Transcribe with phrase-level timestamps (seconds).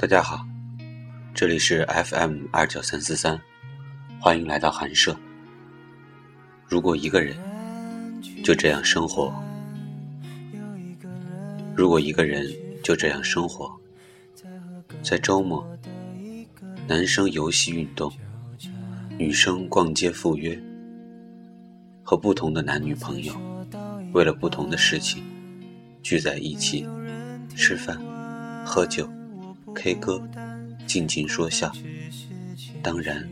[0.00, 0.46] 大家好，
[1.34, 3.36] 这里是 FM 二九三四三，
[4.20, 5.18] 欢迎来到寒舍。
[6.68, 7.36] 如果一个人
[8.44, 9.34] 就这样生活，
[11.74, 12.48] 如果一个人
[12.80, 13.68] 就这样生活，
[15.02, 15.66] 在周末，
[16.86, 18.08] 男生游戏运动，
[19.18, 20.56] 女生逛街赴约，
[22.04, 23.34] 和不同的男女朋友，
[24.12, 25.24] 为了不同的事情
[26.04, 26.88] 聚在一起
[27.56, 28.00] 吃饭、
[28.64, 29.10] 喝酒。
[29.80, 30.20] K 歌，
[30.88, 31.70] 静静说笑，
[32.82, 33.24] 当然，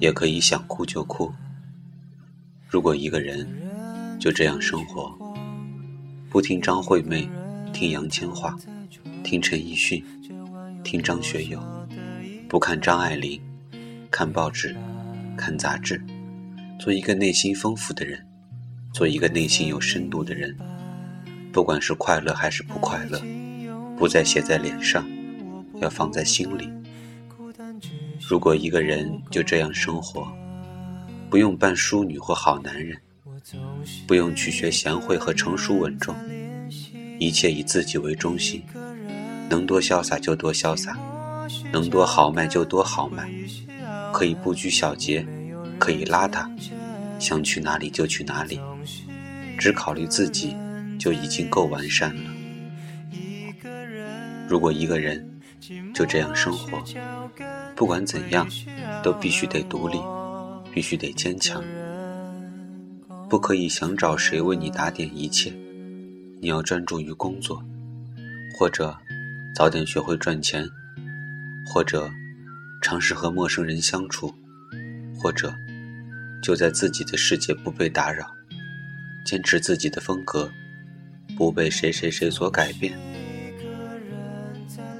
[0.00, 1.32] 也可以想哭就哭。
[2.68, 3.46] 如果一个人
[4.18, 5.16] 就这样生活，
[6.28, 7.28] 不听张惠妹，
[7.72, 8.52] 听杨千嬅，
[9.22, 10.04] 听陈奕迅，
[10.82, 11.62] 听张学友，
[12.48, 13.40] 不看张爱玲，
[14.10, 14.76] 看报纸，
[15.36, 16.04] 看杂志，
[16.80, 18.26] 做一个内心丰富的人，
[18.92, 20.58] 做一个内心有深度的人，
[21.52, 23.22] 不管是快乐还是不快乐，
[23.96, 25.08] 不再写在脸上。
[25.80, 26.68] 要放在心里。
[28.28, 30.26] 如果一个人就这样生活，
[31.28, 32.96] 不用扮淑女或好男人，
[34.06, 36.14] 不用去学贤惠和成熟稳重，
[37.18, 38.62] 一切以自己为中心，
[39.48, 40.98] 能多潇洒就多潇洒，
[41.72, 43.30] 能多豪迈就多豪迈，
[44.12, 45.26] 可以不拘小节，
[45.78, 46.48] 可以邋遢，
[47.18, 48.60] 想去哪里就去哪里，
[49.58, 50.56] 只考虑自己
[50.98, 52.30] 就已经够完善了。
[54.48, 55.28] 如果一个人，
[55.94, 56.82] 就这样生活，
[57.74, 58.48] 不管怎样，
[59.02, 59.98] 都必须得独立，
[60.72, 61.62] 必须得坚强，
[63.28, 65.52] 不可以想找谁为你打点一切。
[66.40, 67.62] 你要专注于工作，
[68.58, 68.96] 或者
[69.54, 70.68] 早点学会赚钱，
[71.66, 72.08] 或者
[72.82, 74.32] 尝试和陌生人相处，
[75.18, 75.52] 或者
[76.42, 78.26] 就在自己的世界不被打扰，
[79.24, 80.48] 坚持自己的风格，
[81.36, 82.96] 不被谁谁谁所改变。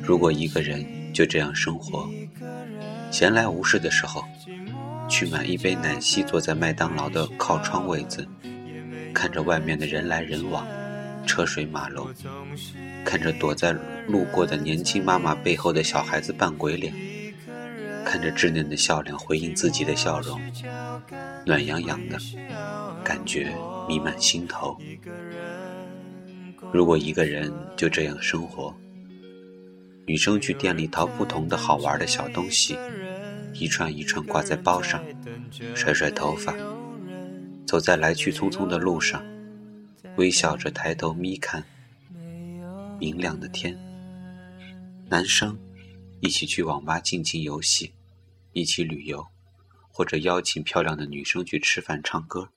[0.07, 2.09] 如果一个人就这样生活，
[3.11, 4.25] 闲来无事的时候，
[5.09, 8.25] 去买一杯奶昔，坐在麦当劳的靠窗位子，
[9.13, 10.65] 看着外面的人来人往，
[11.27, 12.07] 车水马龙，
[13.05, 13.73] 看着躲在
[14.07, 16.95] 路过的年轻妈妈背后的小孩子扮鬼脸，
[18.05, 20.41] 看着稚嫩的笑脸回应自己的笑容，
[21.45, 22.17] 暖洋洋的
[23.03, 23.53] 感觉
[23.89, 24.79] 弥漫心头。
[26.73, 28.73] 如果一个人就这样生活，
[30.07, 32.79] 女生去店里淘不同的好玩的小东西，
[33.53, 35.05] 一串一串挂在包上，
[35.75, 36.55] 甩甩头发，
[37.67, 39.25] 走在来去匆匆的路上，
[40.17, 41.65] 微笑着抬头眯看
[43.01, 43.77] 明亮的天。
[45.09, 45.59] 男生
[46.21, 47.93] 一起去网吧尽情游戏，
[48.53, 49.27] 一起旅游，
[49.91, 52.49] 或者邀请漂亮的女生去吃饭唱歌。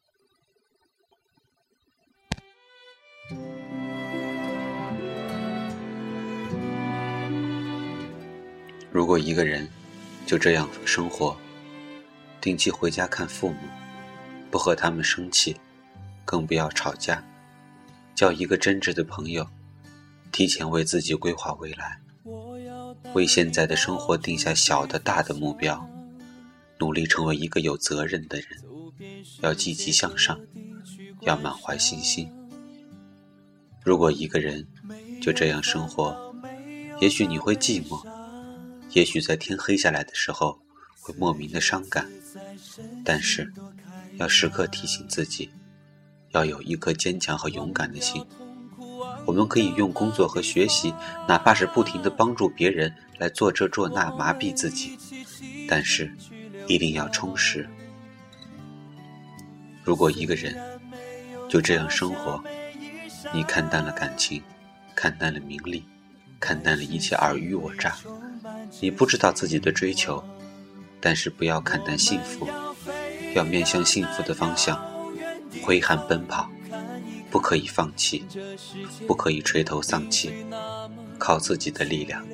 [8.92, 9.68] 如果一个人
[10.26, 11.38] 就这样生活，
[12.42, 13.58] 定期回家看父母，
[14.50, 15.56] 不和他们生气，
[16.26, 17.24] 更不要吵架，
[18.16, 19.48] 交一个真挚的朋友，
[20.32, 22.00] 提前为自己规划未来，
[23.14, 25.88] 为现在的生活定下小的大的目标，
[26.80, 28.48] 努力成为一个有责任的人，
[29.42, 30.40] 要积极向上，
[31.22, 32.28] 要满怀信心。
[33.84, 34.68] 如果一个人
[35.22, 36.34] 就这样生活，
[37.00, 38.04] 也许你会寂寞。
[38.92, 40.60] 也许在天黑下来的时候
[41.00, 42.10] 会莫名的伤感，
[43.06, 43.52] 但是
[44.18, 45.50] 要时刻提醒自己，
[46.32, 48.26] 要有一颗坚强和勇敢的心。
[49.26, 50.94] 我们可以用工作和学习，
[51.28, 54.98] 哪怕是不停的帮助别人来做这做那麻痹自己，
[55.68, 56.12] 但是
[56.68, 57.70] 一定要充实。
[59.84, 60.56] 如果一个人
[61.48, 62.44] 就这样生活，
[63.34, 64.42] 你看淡了感情，
[64.96, 65.86] 看淡了名利，
[66.40, 67.96] 看淡了一切尔虞我诈。
[68.80, 70.24] 你不知道自己的追求，
[71.00, 72.48] 但是不要看淡幸福，
[73.36, 74.80] 要面向幸福的方向
[75.64, 76.50] 挥汗奔跑，
[77.30, 78.26] 不可以放弃，
[79.08, 80.32] 不可以垂头丧气，
[81.18, 82.26] 靠自己的力量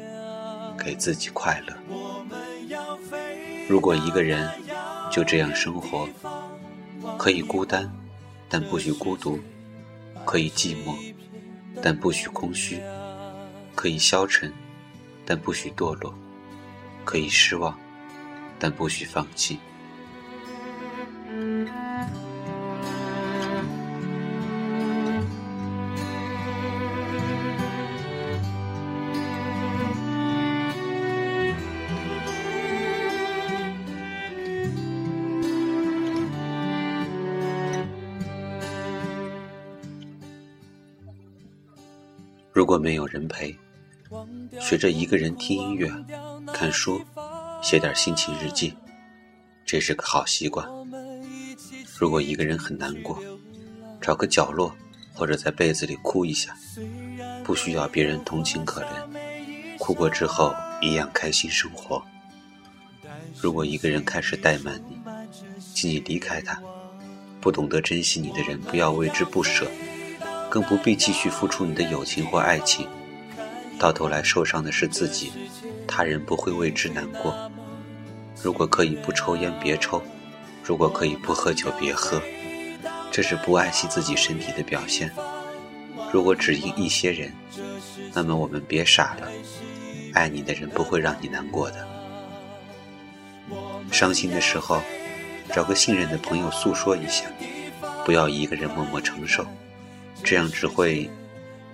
[0.78, 1.76] 给自己快乐。
[3.68, 4.50] 如果一个人
[5.12, 6.08] 就这样生活，
[7.18, 7.92] 可以孤单，
[8.50, 9.40] 但不许孤独；
[10.26, 10.96] 可以寂寞，
[11.82, 12.78] 但不许空虚；
[13.86, 14.52] 可以消沉，
[15.28, 16.12] 但不许堕落。
[17.04, 17.78] 可以失望，
[18.58, 19.60] 但不许放弃。
[42.52, 43.56] 如果没有人陪，
[44.60, 45.92] 学着一个人听音乐、
[46.54, 47.02] 看书、
[47.62, 48.74] 写点心情日记，
[49.66, 50.68] 这是个好习惯。
[51.98, 53.22] 如果一个人很难过，
[54.02, 54.76] 找个角落
[55.14, 56.56] 或者在被子里哭一下，
[57.44, 62.04] 不需要别人同情可怜，哭过之后一样开心生活。
[63.40, 64.98] 如果一个人开始怠慢你，
[65.74, 66.62] 请你离开他。
[67.42, 69.70] 不懂得珍惜你的人，不要为之不舍，
[70.50, 72.88] 更不必继续付出你的友情或爱情。
[73.80, 75.32] 到头来受伤的是自己，
[75.88, 77.52] 他人不会为之难过。
[78.42, 80.02] 如果可以不抽烟，别抽；
[80.64, 82.22] 如果可以不喝酒，别喝。
[83.12, 85.12] 这是不爱惜自己身体的表现。
[86.12, 87.32] 如果只因一些人，
[88.14, 89.28] 那么我们别傻了。
[90.14, 91.88] 爱你的人不会让你难过的。
[93.92, 94.82] 伤心的时候。
[95.54, 97.26] 找个信任的朋友诉说一下，
[98.04, 99.46] 不要一个人默默承受，
[100.24, 101.08] 这样只会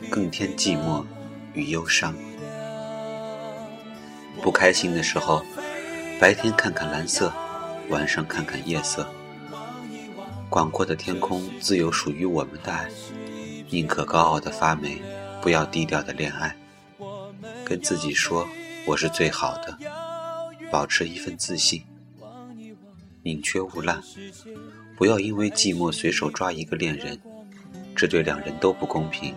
[0.09, 1.05] 更添寂寞
[1.53, 2.15] 与忧伤。
[4.41, 5.43] 不开心的时候，
[6.19, 7.31] 白天看看蓝色，
[7.89, 9.07] 晚上看看夜色。
[10.49, 12.89] 广阔的天空自有属于我们的爱，
[13.69, 15.01] 宁可高傲的发霉，
[15.41, 16.55] 不要低调的恋爱。
[17.63, 18.47] 跟自己说，
[18.85, 19.77] 我是最好的，
[20.69, 21.83] 保持一份自信。
[23.23, 24.01] 宁缺毋滥，
[24.97, 27.19] 不要因为寂寞随手抓一个恋人，
[27.95, 29.35] 这对两人都不公平，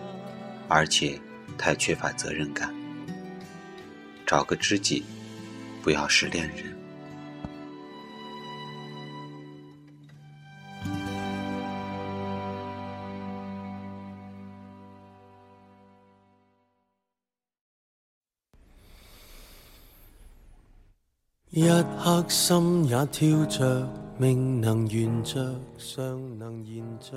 [0.67, 1.19] 而且
[1.57, 2.73] 太缺乏责任感。
[4.25, 5.03] 找个知己，
[5.83, 6.73] 不要是恋人。
[21.51, 21.65] 一
[22.03, 23.87] 刻心也跳着，
[24.17, 27.15] 命能圆着，尚能延着，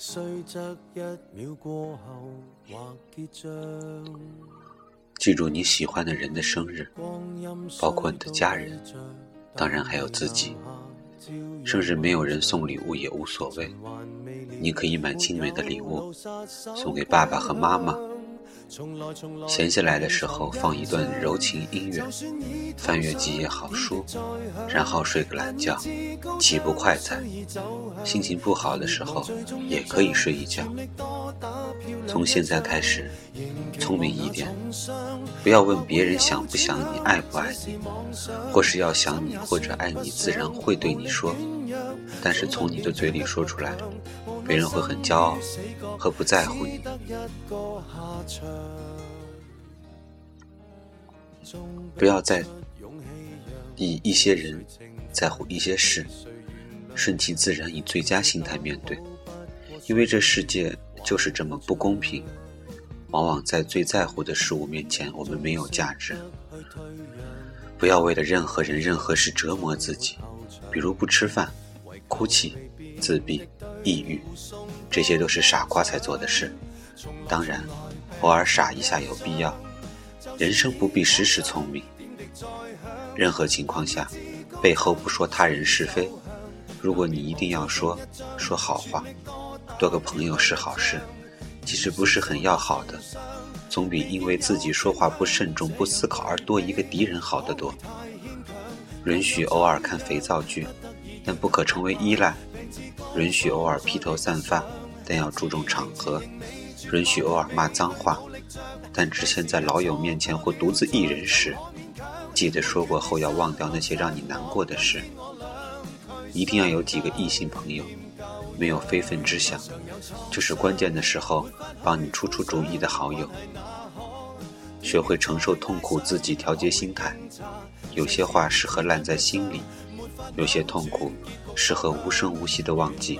[0.00, 1.00] 虽则一
[1.32, 2.30] 秒过后
[2.70, 3.50] 或结账。
[5.18, 6.88] 记住你喜欢的人的生日，
[7.80, 8.80] 包括你的家人，
[9.56, 10.56] 当然还有自己。
[11.64, 13.68] 生日没有人送礼物也无所谓，
[14.60, 17.98] 你可以买精美的礼物送给爸爸和妈妈。
[19.46, 22.04] 闲下来的时候，放一段柔情音乐，
[22.76, 24.04] 翻阅几页好书，
[24.68, 25.78] 然后睡个懒觉，
[26.38, 27.18] 岂不快哉？
[28.04, 29.26] 心情不好的时候，
[29.66, 30.62] 也可以睡一觉。
[32.06, 33.10] 从现在开始，
[33.78, 34.54] 聪明一点，
[35.42, 37.78] 不要问别人想不想你、爱不爱你，
[38.52, 41.34] 或是要想你或者爱你，自然会对你说。
[42.22, 43.74] 但是从你的嘴里说出来，
[44.48, 45.38] 别人会很骄傲
[45.98, 46.80] 和不在乎你。
[51.96, 52.42] 不要再
[53.76, 54.64] 以一些人
[55.12, 56.06] 在乎一些事，
[56.94, 58.98] 顺其自然，以最佳心态面对。
[59.86, 60.74] 因为这世界
[61.04, 62.24] 就是这么不公平，
[63.10, 66.16] 往往在最在乎的事物面前，我们没有价值。
[67.76, 70.16] 不要为了任何人、任何事折磨自己，
[70.70, 71.52] 比如不吃饭。
[72.06, 72.56] 哭泣、
[72.98, 73.46] 自闭、
[73.84, 74.20] 抑郁，
[74.90, 76.54] 这些都是傻瓜才做的事。
[77.28, 77.64] 当然，
[78.20, 79.56] 偶尔傻一下有必要。
[80.36, 81.82] 人生不必时时聪明。
[83.14, 84.08] 任何情况下，
[84.60, 86.08] 背后不说他人是非。
[86.80, 87.98] 如果你一定要说，
[88.36, 89.04] 说好话。
[89.78, 91.00] 多个朋友是好事，
[91.64, 92.98] 即使不是很要好的，
[93.68, 97.72] 总比因为自己说话不慎重、不思考而多一个敌人好得多。
[99.06, 100.66] 允许偶尔看肥皂剧。
[101.24, 102.34] 但不可成为依赖，
[103.16, 104.64] 允许偶尔披头散发，
[105.04, 106.20] 但要注重场合；
[106.92, 108.18] 允许偶尔骂脏话，
[108.92, 111.56] 但只限在老友面前或独自一人时。
[112.34, 115.02] 记得说过后要忘掉那些让你难过的事。
[116.32, 117.82] 一定要有几个异性朋友，
[118.56, 119.60] 没有非分之想，
[120.30, 121.48] 就是关键的时候
[121.82, 123.28] 帮你出出主意的好友。
[124.82, 127.16] 学会承受痛苦，自己调节心态。
[127.94, 129.60] 有些话适合烂在心里。
[130.36, 131.10] 有些痛苦
[131.58, 133.18] 适合无声无息的忘记。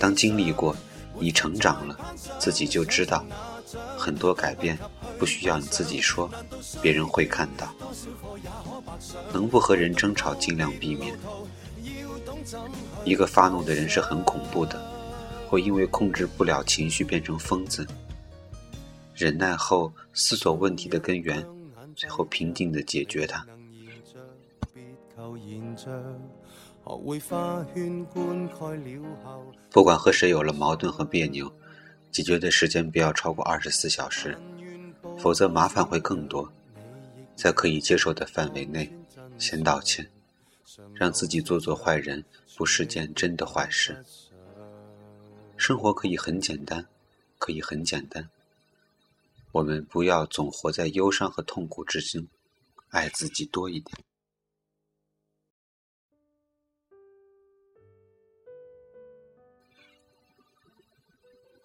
[0.00, 0.74] 当经历过，
[1.20, 1.96] 你成长了，
[2.40, 3.24] 自己就知道，
[3.96, 4.76] 很多改变
[5.16, 6.28] 不需要你自己说，
[6.82, 7.72] 别人会看到。
[9.32, 11.16] 能不和人争吵，尽量避免。
[13.04, 14.82] 一个发怒的人是很恐怖的，
[15.48, 17.86] 会因为控制不了情绪变成疯子。
[19.14, 21.46] 忍耐后，思索问题的根源，
[21.94, 23.46] 最后平静地解决它。
[29.70, 31.50] 不管和谁有了矛盾和别扭，
[32.10, 34.36] 解决的时间不要超过二十四小时，
[35.18, 36.52] 否则麻烦会更多。
[37.34, 38.92] 在可以接受的范围内，
[39.38, 40.10] 先道歉，
[40.94, 42.24] 让自己做做坏人，
[42.56, 44.04] 不是件真的坏事。
[45.56, 46.84] 生活可以很简单，
[47.38, 48.28] 可以很简单，
[49.52, 52.26] 我们不要总活在忧伤和痛苦之中，
[52.90, 53.96] 爱自己多一点。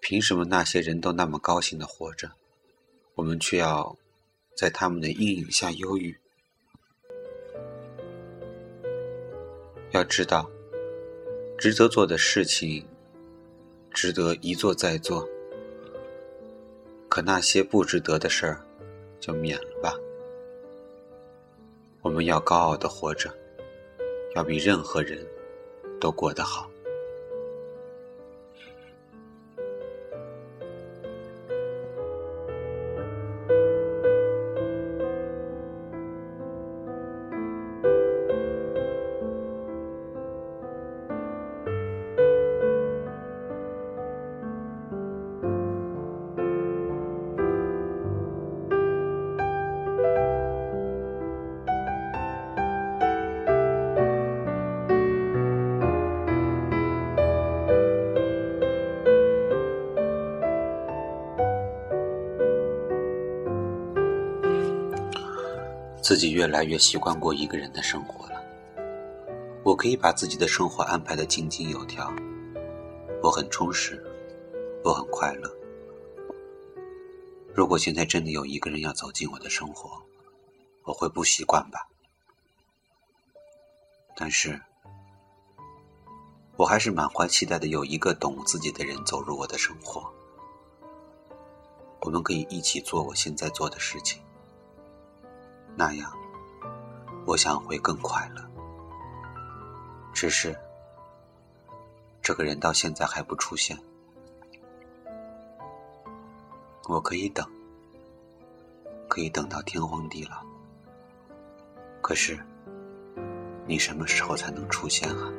[0.08, 2.30] 凭什么那些人都那么高兴的活着，
[3.14, 3.94] 我们却要
[4.56, 6.16] 在他们的阴影下忧郁？
[9.90, 10.50] 要知道，
[11.58, 12.86] 值得做的事情，
[13.90, 15.28] 值得一做再做。
[17.10, 18.64] 可那些不值得的事儿，
[19.20, 19.94] 就免了吧。
[22.00, 23.30] 我们要高傲的活着，
[24.34, 25.22] 要比任何人
[26.00, 26.70] 都过得好。
[66.08, 68.42] 自己越来越习惯过一个人的生活了。
[69.62, 72.10] 我可以把自己的生活安排的井井有条，
[73.22, 74.02] 我很充实，
[74.82, 75.54] 我很快乐。
[77.52, 80.00] 如果现在真的有一个人要走进我的生活，
[80.84, 81.86] 我会不习惯吧。
[84.16, 84.58] 但是，
[86.56, 90.10] 我还是满怀期待的，有一个懂自己的人走入我的生活，
[92.00, 94.22] 我们可以一起做我现在做的事情。
[95.78, 96.12] 那样，
[97.24, 98.44] 我想会更快乐。
[100.12, 100.58] 只是，
[102.20, 103.78] 这个人到现在还不出现，
[106.88, 107.48] 我可以等，
[109.06, 110.44] 可以等到天荒地老。
[112.02, 112.36] 可是，
[113.64, 115.32] 你什么时候才能出现啊？